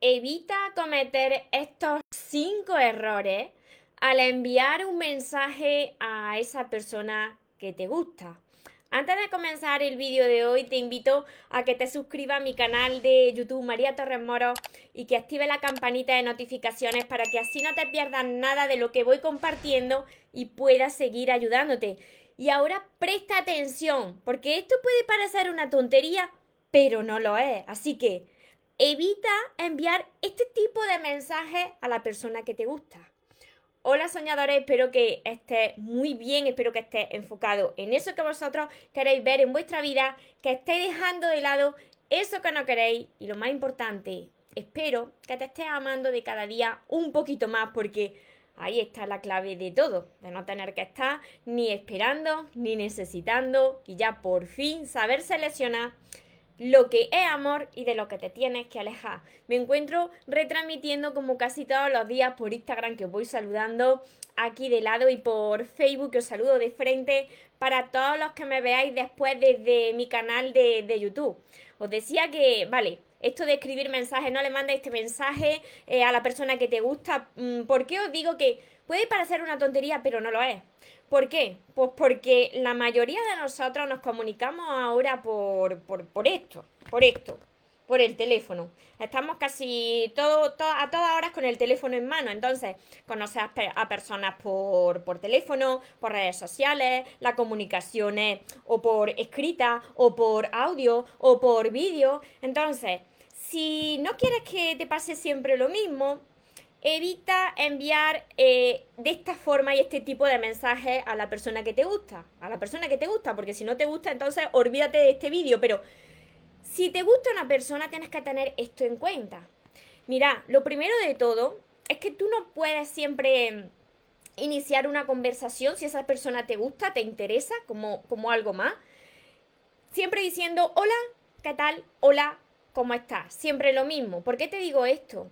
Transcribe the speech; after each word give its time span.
Evita 0.00 0.54
cometer 0.76 1.42
estos 1.50 2.00
cinco 2.12 2.78
errores 2.78 3.48
al 4.00 4.20
enviar 4.20 4.86
un 4.86 4.96
mensaje 4.96 5.96
a 5.98 6.38
esa 6.38 6.70
persona 6.70 7.36
que 7.58 7.72
te 7.72 7.88
gusta. 7.88 8.38
Antes 8.90 9.16
de 9.16 9.28
comenzar 9.28 9.82
el 9.82 9.96
vídeo 9.96 10.24
de 10.24 10.46
hoy, 10.46 10.62
te 10.62 10.76
invito 10.76 11.24
a 11.50 11.64
que 11.64 11.74
te 11.74 11.88
suscribas 11.88 12.36
a 12.36 12.44
mi 12.44 12.54
canal 12.54 13.02
de 13.02 13.32
YouTube 13.34 13.64
María 13.64 13.96
Torres 13.96 14.22
Moro 14.22 14.54
y 14.94 15.06
que 15.06 15.16
active 15.16 15.48
la 15.48 15.58
campanita 15.58 16.14
de 16.14 16.22
notificaciones 16.22 17.04
para 17.04 17.24
que 17.24 17.40
así 17.40 17.60
no 17.60 17.74
te 17.74 17.88
pierdas 17.88 18.24
nada 18.24 18.68
de 18.68 18.76
lo 18.76 18.92
que 18.92 19.02
voy 19.02 19.18
compartiendo 19.18 20.06
y 20.32 20.44
puedas 20.44 20.94
seguir 20.94 21.32
ayudándote. 21.32 21.98
Y 22.36 22.50
ahora 22.50 22.86
presta 23.00 23.36
atención, 23.36 24.20
porque 24.24 24.58
esto 24.58 24.76
puede 24.80 25.02
parecer 25.02 25.50
una 25.50 25.70
tontería, 25.70 26.30
pero 26.70 27.02
no 27.02 27.18
lo 27.18 27.36
es. 27.36 27.64
Así 27.66 27.98
que 27.98 28.37
evita 28.78 29.28
enviar 29.56 30.06
este 30.22 30.44
tipo 30.54 30.80
de 30.84 31.00
mensajes 31.00 31.66
a 31.80 31.88
la 31.88 32.04
persona 32.04 32.44
que 32.44 32.54
te 32.54 32.64
gusta. 32.64 32.98
Hola 33.82 34.06
soñadores, 34.08 34.60
espero 34.60 34.92
que 34.92 35.20
estés 35.24 35.76
muy 35.78 36.14
bien, 36.14 36.46
espero 36.46 36.72
que 36.72 36.78
estés 36.80 37.08
enfocado 37.10 37.74
en 37.76 37.92
eso 37.92 38.14
que 38.14 38.22
vosotros 38.22 38.68
queréis 38.92 39.24
ver 39.24 39.40
en 39.40 39.52
vuestra 39.52 39.82
vida, 39.82 40.16
que 40.42 40.52
estéis 40.52 40.92
dejando 40.92 41.26
de 41.26 41.40
lado 41.40 41.74
eso 42.08 42.40
que 42.40 42.52
no 42.52 42.64
queréis 42.66 43.08
y 43.18 43.26
lo 43.26 43.34
más 43.34 43.50
importante, 43.50 44.28
espero 44.54 45.12
que 45.26 45.36
te 45.36 45.46
estés 45.46 45.66
amando 45.68 46.12
de 46.12 46.22
cada 46.22 46.46
día 46.46 46.80
un 46.86 47.10
poquito 47.10 47.48
más 47.48 47.70
porque 47.74 48.22
ahí 48.54 48.78
está 48.78 49.06
la 49.06 49.20
clave 49.20 49.56
de 49.56 49.72
todo, 49.72 50.08
de 50.20 50.30
no 50.30 50.44
tener 50.44 50.74
que 50.74 50.82
estar 50.82 51.20
ni 51.46 51.72
esperando 51.72 52.48
ni 52.54 52.76
necesitando 52.76 53.82
y 53.86 53.96
ya 53.96 54.22
por 54.22 54.46
fin 54.46 54.86
saber 54.86 55.22
seleccionar 55.22 55.94
lo 56.58 56.90
que 56.90 57.08
es 57.12 57.26
amor 57.30 57.68
y 57.74 57.84
de 57.84 57.94
lo 57.94 58.08
que 58.08 58.18
te 58.18 58.30
tienes 58.30 58.66
que 58.66 58.80
alejar. 58.80 59.20
Me 59.46 59.56
encuentro 59.56 60.10
retransmitiendo 60.26 61.14
como 61.14 61.38
casi 61.38 61.64
todos 61.64 61.90
los 61.92 62.06
días 62.08 62.34
por 62.36 62.52
Instagram 62.52 62.96
que 62.96 63.06
os 63.06 63.10
voy 63.10 63.24
saludando 63.24 64.02
aquí 64.36 64.68
de 64.68 64.80
lado 64.80 65.08
y 65.08 65.16
por 65.16 65.64
Facebook 65.64 66.12
que 66.12 66.18
os 66.18 66.24
saludo 66.24 66.58
de 66.58 66.70
frente 66.70 67.28
para 67.58 67.90
todos 67.90 68.18
los 68.18 68.32
que 68.32 68.44
me 68.44 68.60
veáis 68.60 68.94
después 68.94 69.38
desde 69.40 69.92
mi 69.94 70.08
canal 70.08 70.52
de, 70.52 70.98
YouTube. 70.98 71.36
Os 71.78 71.90
decía 71.90 72.30
que, 72.30 72.66
vale, 72.66 72.98
esto 73.20 73.44
de 73.44 73.54
escribir 73.54 73.88
mensajes, 73.88 74.32
no 74.32 74.42
le 74.42 74.50
mandes 74.50 74.76
este 74.76 74.90
mensaje 74.90 75.62
eh, 75.86 76.04
a 76.04 76.12
la 76.12 76.22
persona 76.22 76.58
que 76.58 76.68
te 76.68 76.80
gusta. 76.80 77.28
Mm, 77.36 77.62
¿Por 77.62 77.86
qué 77.86 78.00
os 78.00 78.12
digo 78.12 78.36
que 78.36 78.60
puede 78.86 79.06
parecer 79.06 79.42
una 79.42 79.58
tontería, 79.58 80.02
pero 80.02 80.20
no 80.20 80.30
lo 80.30 80.42
es? 80.42 80.62
¿Por 81.08 81.28
qué? 81.28 81.56
Pues 81.74 81.90
porque 81.96 82.50
la 82.54 82.74
mayoría 82.74 83.20
de 83.22 83.40
nosotros 83.40 83.88
nos 83.88 84.00
comunicamos 84.00 84.66
ahora 84.68 85.22
por, 85.22 85.80
por, 85.80 86.28
esto, 86.28 86.66
por 86.90 87.02
esto, 87.02 87.38
por 87.86 88.02
el 88.02 88.14
teléfono. 88.14 88.70
Estamos 88.98 89.38
casi 89.38 90.12
todo, 90.14 90.44
a 90.44 90.90
todas 90.90 91.16
horas 91.16 91.30
con 91.30 91.46
el 91.46 91.56
teléfono 91.56 91.96
en 91.96 92.06
mano. 92.06 92.30
Entonces, 92.30 92.76
conoces 93.06 93.42
a, 93.42 93.88
personas 93.88 94.34
por, 94.42 95.02
por, 95.02 95.18
teléfono, 95.18 95.80
por 95.98 96.12
redes 96.12 96.36
sociales, 96.36 97.06
la 97.20 97.34
comunicación 97.34 98.18
es 98.18 98.40
o 98.66 98.82
por 98.82 99.08
escrita, 99.10 99.82
o 99.94 100.14
por 100.14 100.50
audio, 100.52 101.06
o 101.16 101.40
por 101.40 101.70
vídeo. 101.70 102.20
Entonces, 102.42 103.00
si 103.50 103.96
no 103.98 104.10
quieres 104.18 104.42
que 104.42 104.76
te 104.76 104.86
pase 104.86 105.16
siempre 105.16 105.56
lo 105.56 105.70
mismo, 105.70 106.20
evita 106.82 107.54
enviar 107.56 108.26
eh, 108.36 108.86
de 108.98 109.10
esta 109.10 109.34
forma 109.34 109.74
y 109.74 109.80
este 109.80 110.02
tipo 110.02 110.26
de 110.26 110.38
mensajes 110.38 111.02
a 111.06 111.16
la 111.16 111.30
persona 111.30 111.64
que 111.64 111.72
te 111.72 111.84
gusta. 111.84 112.26
A 112.40 112.50
la 112.50 112.58
persona 112.58 112.88
que 112.88 112.98
te 112.98 113.06
gusta, 113.06 113.34
porque 113.34 113.54
si 113.54 113.64
no 113.64 113.78
te 113.78 113.86
gusta, 113.86 114.12
entonces 114.12 114.44
olvídate 114.52 114.98
de 114.98 115.10
este 115.10 115.30
vídeo. 115.30 115.60
Pero 115.60 115.80
si 116.62 116.90
te 116.90 117.02
gusta 117.02 117.30
una 117.32 117.48
persona, 117.48 117.88
tienes 117.88 118.10
que 118.10 118.20
tener 118.20 118.52
esto 118.58 118.84
en 118.84 118.96
cuenta. 118.96 119.48
Mira, 120.06 120.44
lo 120.46 120.62
primero 120.62 120.94
de 121.06 121.14
todo 121.14 121.58
es 121.88 121.96
que 121.98 122.10
tú 122.10 122.28
no 122.28 122.52
puedes 122.52 122.88
siempre 122.88 123.70
iniciar 124.36 124.86
una 124.86 125.06
conversación 125.06 125.78
si 125.78 125.86
esa 125.86 126.06
persona 126.06 126.46
te 126.46 126.56
gusta, 126.56 126.92
te 126.92 127.00
interesa, 127.00 127.54
como, 127.66 128.02
como 128.02 128.30
algo 128.30 128.52
más. 128.52 128.74
Siempre 129.90 130.20
diciendo, 130.20 130.70
hola, 130.76 130.94
¿qué 131.42 131.54
tal? 131.54 131.82
Hola, 132.00 132.38
¿cómo 132.78 132.94
estás? 132.94 133.34
Siempre 133.34 133.72
lo 133.72 133.84
mismo. 133.84 134.22
¿Por 134.22 134.36
qué 134.36 134.46
te 134.46 134.58
digo 134.58 134.86
esto? 134.86 135.28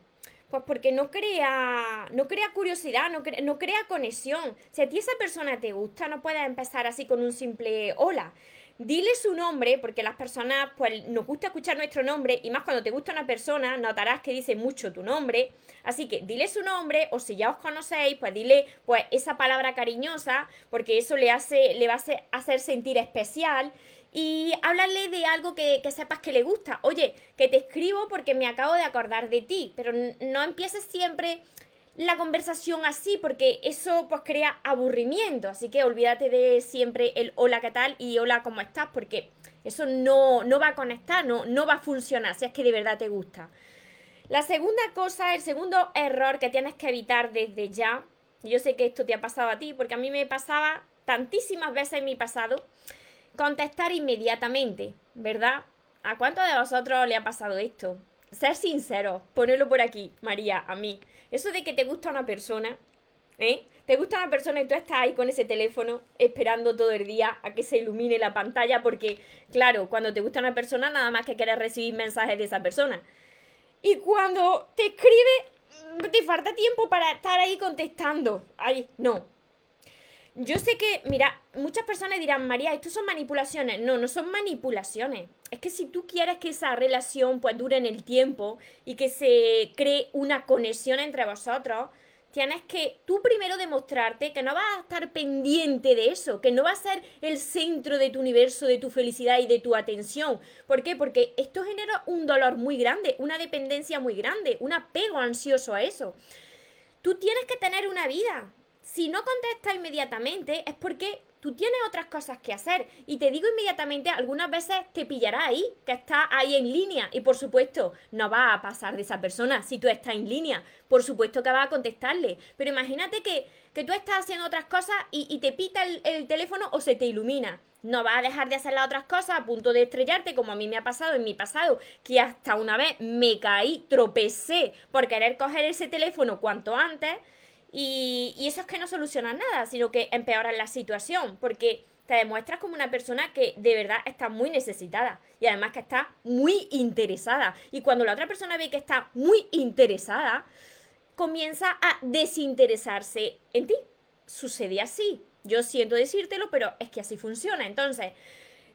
Pues 0.50 0.64
porque 0.66 0.90
no 0.90 1.12
crea, 1.12 2.08
no 2.10 2.26
crea 2.26 2.50
curiosidad, 2.52 3.08
no 3.08 3.22
crea, 3.22 3.40
no 3.40 3.56
crea 3.56 3.86
conexión. 3.86 4.56
Si 4.72 4.82
a 4.82 4.88
ti 4.88 4.98
esa 4.98 5.12
persona 5.16 5.60
te 5.60 5.70
gusta, 5.70 6.08
no 6.08 6.20
puedes 6.20 6.44
empezar 6.44 6.88
así 6.88 7.06
con 7.06 7.22
un 7.22 7.32
simple 7.32 7.94
hola. 7.98 8.32
Dile 8.78 9.14
su 9.14 9.32
nombre, 9.32 9.78
porque 9.78 10.02
las 10.02 10.16
personas, 10.16 10.70
pues 10.76 11.06
nos 11.06 11.24
gusta 11.24 11.46
escuchar 11.46 11.76
nuestro 11.76 12.02
nombre, 12.02 12.40
y 12.42 12.50
más 12.50 12.64
cuando 12.64 12.82
te 12.82 12.90
gusta 12.90 13.12
una 13.12 13.26
persona, 13.26 13.76
notarás 13.76 14.22
que 14.22 14.32
dice 14.32 14.56
mucho 14.56 14.92
tu 14.92 15.04
nombre. 15.04 15.52
Así 15.84 16.08
que 16.08 16.22
dile 16.22 16.48
su 16.48 16.62
nombre, 16.62 17.06
o 17.12 17.20
si 17.20 17.36
ya 17.36 17.50
os 17.50 17.58
conocéis, 17.58 18.18
pues 18.18 18.34
dile 18.34 18.66
pues 18.84 19.04
esa 19.12 19.36
palabra 19.36 19.72
cariñosa, 19.76 20.48
porque 20.68 20.98
eso 20.98 21.16
le 21.16 21.30
hace, 21.30 21.74
le 21.74 21.86
va 21.86 21.94
a 21.94 22.36
hacer 22.36 22.58
sentir 22.58 22.98
especial 22.98 23.72
y 24.12 24.52
háblale 24.62 25.08
de 25.08 25.26
algo 25.26 25.54
que, 25.54 25.82
sepas 25.90 26.20
que 26.20 26.32
le 26.32 26.42
gusta. 26.42 26.78
Oye, 26.82 27.14
que 27.36 27.48
te 27.48 27.58
escribo 27.58 28.08
porque 28.08 28.34
me 28.34 28.46
acabo 28.46 28.74
de 28.74 28.82
acordar 28.82 29.28
de 29.28 29.42
ti, 29.42 29.72
pero 29.76 29.92
no 29.92 30.42
empieces 30.42 30.84
siempre 30.84 31.42
la 31.96 32.16
conversación 32.16 32.84
así 32.84 33.18
porque 33.18 33.60
eso 33.62 34.06
pues 34.08 34.22
crea 34.24 34.58
aburrimiento. 34.64 35.48
Así 35.48 35.68
que 35.68 35.84
olvídate 35.84 36.30
de 36.30 36.60
siempre 36.60 37.12
el 37.16 37.32
hola, 37.36 37.60
¿qué 37.60 37.70
tal? 37.70 37.96
y 37.98 38.18
hola, 38.18 38.42
¿cómo 38.42 38.60
estás? 38.60 38.88
Porque 38.92 39.30
eso 39.64 39.86
no, 39.86 40.44
no 40.44 40.60
va 40.60 40.68
a 40.68 40.74
conectar, 40.74 41.24
no, 41.24 41.44
no 41.44 41.66
va 41.66 41.74
a 41.74 41.80
funcionar 41.80 42.34
si 42.34 42.44
es 42.44 42.52
que 42.52 42.64
de 42.64 42.72
verdad 42.72 42.98
te 42.98 43.08
gusta. 43.08 43.50
La 44.28 44.42
segunda 44.42 44.82
cosa, 44.94 45.34
el 45.34 45.40
segundo 45.40 45.90
error 45.94 46.38
que 46.38 46.50
tienes 46.50 46.74
que 46.74 46.88
evitar 46.88 47.32
desde 47.32 47.68
ya, 47.68 48.04
yo 48.42 48.58
sé 48.58 48.76
que 48.76 48.86
esto 48.86 49.06
te 49.06 49.14
ha 49.14 49.20
pasado 49.20 49.50
a 49.50 49.58
ti 49.58 49.72
porque 49.72 49.94
a 49.94 49.98
mí 49.98 50.10
me 50.10 50.26
pasaba 50.26 50.82
tantísimas 51.04 51.72
veces 51.72 52.00
en 52.00 52.04
mi 52.04 52.16
pasado, 52.16 52.66
contestar 53.36 53.92
inmediatamente, 53.92 54.94
¿verdad? 55.14 55.64
¿A 56.02 56.16
cuántos 56.18 56.46
de 56.46 56.58
vosotros 56.58 57.06
le 57.08 57.16
ha 57.16 57.24
pasado 57.24 57.58
esto? 57.58 57.98
Ser 58.30 58.54
sincero, 58.56 59.22
ponelo 59.34 59.68
por 59.68 59.80
aquí, 59.80 60.12
María, 60.20 60.64
a 60.66 60.74
mí. 60.74 61.00
Eso 61.30 61.50
de 61.52 61.64
que 61.64 61.72
te 61.72 61.84
gusta 61.84 62.10
una 62.10 62.26
persona, 62.26 62.76
¿eh? 63.38 63.66
Te 63.86 63.96
gusta 63.96 64.18
una 64.18 64.30
persona 64.30 64.60
y 64.60 64.66
tú 64.66 64.74
estás 64.74 64.98
ahí 64.98 65.12
con 65.12 65.28
ese 65.28 65.44
teléfono 65.44 66.00
esperando 66.18 66.74
todo 66.74 66.90
el 66.90 67.06
día 67.06 67.38
a 67.42 67.54
que 67.54 67.62
se 67.62 67.78
ilumine 67.78 68.18
la 68.18 68.34
pantalla 68.34 68.82
porque, 68.82 69.18
claro, 69.52 69.88
cuando 69.88 70.12
te 70.12 70.20
gusta 70.20 70.40
una 70.40 70.54
persona 70.54 70.90
nada 70.90 71.10
más 71.12 71.24
que 71.24 71.36
quieres 71.36 71.58
recibir 71.58 71.94
mensajes 71.94 72.36
de 72.36 72.44
esa 72.44 72.62
persona. 72.62 73.00
Y 73.82 73.96
cuando 73.96 74.70
te 74.74 74.86
escribe, 74.86 76.10
te 76.10 76.22
falta 76.24 76.54
tiempo 76.54 76.88
para 76.88 77.12
estar 77.12 77.38
ahí 77.38 77.56
contestando. 77.58 78.44
Ay, 78.56 78.88
no, 78.98 79.26
yo 80.36 80.58
sé 80.58 80.76
que, 80.76 81.00
mira, 81.06 81.40
muchas 81.54 81.84
personas 81.84 82.18
dirán, 82.18 82.46
María, 82.46 82.74
esto 82.74 82.90
son 82.90 83.06
manipulaciones. 83.06 83.80
No, 83.80 83.96
no 83.96 84.06
son 84.06 84.30
manipulaciones. 84.30 85.28
Es 85.50 85.58
que 85.60 85.70
si 85.70 85.86
tú 85.86 86.06
quieres 86.06 86.36
que 86.38 86.50
esa 86.50 86.76
relación 86.76 87.40
pues 87.40 87.56
dure 87.56 87.78
en 87.78 87.86
el 87.86 88.04
tiempo 88.04 88.58
y 88.84 88.96
que 88.96 89.08
se 89.08 89.72
cree 89.76 90.10
una 90.12 90.44
conexión 90.44 91.00
entre 91.00 91.24
vosotros, 91.24 91.88
tienes 92.32 92.60
que 92.64 93.00
tú 93.06 93.22
primero 93.22 93.56
demostrarte 93.56 94.34
que 94.34 94.42
no 94.42 94.52
vas 94.52 94.76
a 94.76 94.80
estar 94.80 95.10
pendiente 95.10 95.94
de 95.94 96.10
eso, 96.10 96.42
que 96.42 96.50
no 96.50 96.64
va 96.64 96.72
a 96.72 96.76
ser 96.76 97.02
el 97.22 97.38
centro 97.38 97.96
de 97.96 98.10
tu 98.10 98.20
universo, 98.20 98.66
de 98.66 98.76
tu 98.76 98.90
felicidad 98.90 99.38
y 99.38 99.46
de 99.46 99.58
tu 99.58 99.74
atención. 99.74 100.38
¿Por 100.66 100.82
qué? 100.82 100.96
Porque 100.96 101.32
esto 101.38 101.64
genera 101.64 102.02
un 102.04 102.26
dolor 102.26 102.58
muy 102.58 102.76
grande, 102.76 103.16
una 103.18 103.38
dependencia 103.38 104.00
muy 104.00 104.14
grande, 104.14 104.58
un 104.60 104.74
apego 104.74 105.16
ansioso 105.16 105.72
a 105.72 105.82
eso. 105.82 106.14
Tú 107.00 107.14
tienes 107.14 107.46
que 107.46 107.56
tener 107.56 107.88
una 107.88 108.06
vida, 108.06 108.52
si 108.86 109.08
no 109.08 109.18
contestas 109.24 109.74
inmediatamente 109.74 110.62
es 110.64 110.74
porque 110.76 111.20
tú 111.40 111.56
tienes 111.56 111.76
otras 111.88 112.06
cosas 112.06 112.38
que 112.38 112.52
hacer. 112.52 112.86
Y 113.06 113.18
te 113.18 113.32
digo 113.32 113.48
inmediatamente, 113.48 114.10
algunas 114.10 114.48
veces 114.48 114.76
te 114.92 115.04
pillará 115.04 115.46
ahí, 115.46 115.64
que 115.84 115.90
está 115.90 116.28
ahí 116.30 116.54
en 116.54 116.72
línea. 116.72 117.08
Y 117.10 117.20
por 117.20 117.36
supuesto, 117.36 117.94
no 118.12 118.30
va 118.30 118.54
a 118.54 118.62
pasar 118.62 118.94
de 118.94 119.02
esa 119.02 119.20
persona 119.20 119.64
si 119.64 119.78
tú 119.78 119.88
estás 119.88 120.14
en 120.14 120.28
línea. 120.28 120.62
Por 120.86 121.02
supuesto 121.02 121.42
que 121.42 121.50
va 121.50 121.64
a 121.64 121.68
contestarle. 121.68 122.38
Pero 122.56 122.70
imagínate 122.70 123.24
que, 123.24 123.50
tú 123.84 123.92
estás 123.92 124.20
haciendo 124.20 124.46
otras 124.46 124.66
cosas 124.66 124.94
y, 125.10 125.36
te 125.40 125.50
pita 125.52 125.82
el, 125.84 126.00
el, 126.04 126.28
teléfono 126.28 126.68
o 126.70 126.80
se 126.80 126.94
te 126.94 127.06
ilumina. 127.06 127.60
No 127.82 128.04
vas 128.04 128.18
a 128.18 128.22
dejar 128.22 128.48
de 128.48 128.54
hacer 128.54 128.72
las 128.72 128.86
otras 128.86 129.04
cosas 129.04 129.40
a 129.40 129.44
punto 129.44 129.72
de 129.72 129.82
estrellarte, 129.82 130.36
como 130.36 130.52
a 130.52 130.56
mí 130.56 130.68
me 130.68 130.76
ha 130.76 130.84
pasado 130.84 131.14
en 131.14 131.24
mi 131.24 131.34
pasado, 131.34 131.80
que 132.04 132.20
hasta 132.20 132.54
una 132.54 132.76
vez 132.76 132.94
me 133.00 133.40
caí, 133.40 133.84
tropecé 133.90 134.74
por 134.92 135.08
querer 135.08 135.36
coger 135.36 135.64
ese 135.64 135.88
teléfono 135.88 136.40
cuanto 136.40 136.76
antes 136.76 137.16
y, 137.72 138.34
eso 138.46 138.60
es 138.60 138.66
que 138.66 138.78
no 138.78 138.86
soluciona 138.86 139.32
nada, 139.32 139.66
sino 139.66 139.90
que 139.90 140.08
empeora 140.12 140.52
la 140.52 140.66
situación, 140.66 141.36
porque 141.40 141.84
te 142.06 142.14
demuestras 142.14 142.60
como 142.60 142.74
una 142.74 142.90
persona 142.90 143.32
que 143.32 143.54
de 143.56 143.74
verdad 143.74 143.98
está 144.06 144.28
muy 144.28 144.48
necesitada 144.48 145.20
y 145.40 145.46
además 145.46 145.72
que 145.72 145.80
está 145.80 146.14
muy 146.22 146.68
interesada. 146.70 147.56
Y 147.72 147.82
cuando 147.82 148.04
la 148.04 148.12
otra 148.12 148.28
persona 148.28 148.56
ve 148.56 148.70
que 148.70 148.76
está 148.76 149.10
muy 149.14 149.48
interesada, 149.50 150.46
comienza 151.16 151.76
a 151.80 151.98
desinteresarse 152.02 153.38
en 153.52 153.66
ti. 153.66 153.74
Sucede 154.26 154.80
así. 154.80 155.22
Yo 155.42 155.62
siento 155.62 155.96
decírtelo, 155.96 156.48
pero 156.50 156.74
es 156.78 156.90
que 156.90 157.00
así 157.00 157.16
funciona. 157.16 157.66
Entonces, 157.66 158.12